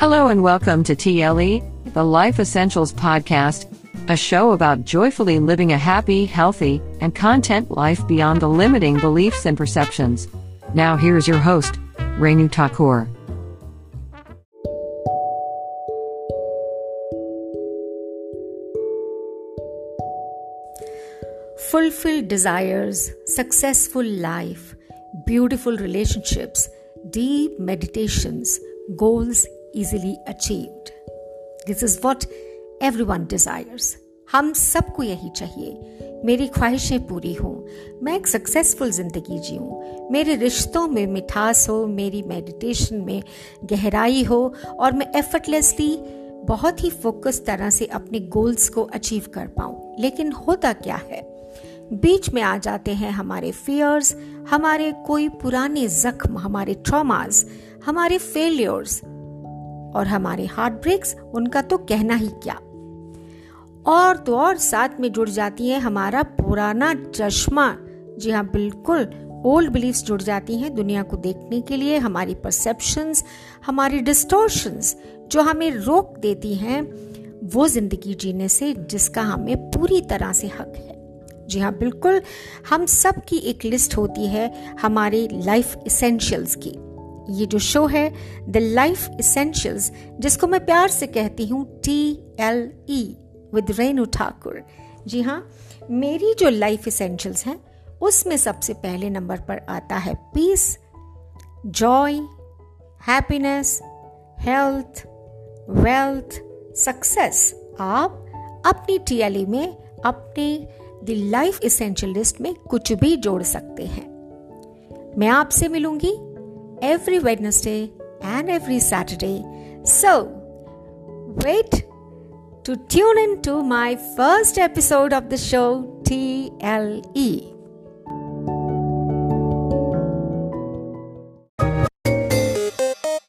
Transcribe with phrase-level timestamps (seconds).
[0.00, 3.66] Hello and welcome to TLE, the Life Essentials Podcast,
[4.08, 9.44] a show about joyfully living a happy, healthy, and content life beyond the limiting beliefs
[9.44, 10.28] and perceptions.
[10.72, 11.80] Now, here's your host,
[12.16, 13.08] Renu Thakur.
[21.72, 24.76] Fulfilled desires, successful life,
[25.26, 26.68] beautiful relationships,
[27.10, 28.60] deep meditations,
[28.96, 29.44] goals
[29.76, 30.90] easily achieved.
[31.70, 32.26] This is what
[32.82, 33.94] everyone desires.
[34.32, 37.66] हम सबको यही चाहिए। मेरी ख्वाहिशें पूरी हों।
[38.02, 43.22] मैं एक successful ज़िंदगी जीऊँ। मेरे रिश्तों में मिठास हो, मेरी मेडिटेशन में
[43.64, 45.98] गहराई हो और मैं एफर्टलेसली
[46.44, 51.38] बहुत ही फोकस तरह से अपने गोल्स को अचीव कर पाऊँ। लेकिन होता क्या है?
[51.92, 54.16] बीच में आ जाते हैं हमारे फियर्स
[54.50, 57.46] हमारे कोई पुराने जख्म, हमारे ट्रॉमास
[57.84, 59.00] हमारे फेलियर्स
[59.96, 62.54] और हमारे हार्ट ब्रेक्स, उनका तो कहना ही क्या।
[63.86, 67.74] और तो और साथ में जुड़ जाती है हमारा पुराना चश्मा।
[68.18, 69.08] जी हाँ बिल्कुल
[69.46, 73.24] ओल्ड बिलीफ्स जुड़ जाती हैं दुनिया को देखने के लिए, हमारी परसेप्शंस
[73.66, 74.96] हमारी डिस्टोर्शंस
[75.30, 76.82] जो हमें रोक देती हैं,
[77.44, 80.96] वो ज़िंदगी जीने से, जिसका हमें पूरी तरह से हक है।
[81.46, 82.20] जी हाँ बिल्कुल,
[82.70, 86.70] हम सब की एक लिस्ट होती है हमारे लाइफ इसेंशियल्स की।
[87.30, 88.14] ये जो शो है
[88.48, 93.16] द लाइफ इसेंशियल्स जिसको मैं प्यार से कहती हूँ T L E
[93.54, 94.62] with Renu Thakur
[95.06, 95.50] ji हाँ
[95.90, 97.60] मेरी जो लाइफ इसेंशियल्स हैं,
[98.02, 100.78] उसमें सबसे पहले नंबर पर आता है peace
[101.66, 102.14] joy
[103.08, 103.80] happiness
[104.40, 105.02] health
[105.70, 106.42] wealth
[106.76, 108.24] success आप
[108.66, 110.68] अपनी टीएलई में, अपने
[111.04, 114.06] द लाइफ इसेंशियल लिस्ट में कुछ भी जोड़ सकते हैं।
[115.18, 116.27] मैं आपसे मिलूँगी।
[116.82, 119.44] Every Wednesday and every Saturday.
[119.84, 120.32] So,
[121.44, 121.84] wait
[122.64, 127.57] to tune in to my first episode of the show TLE.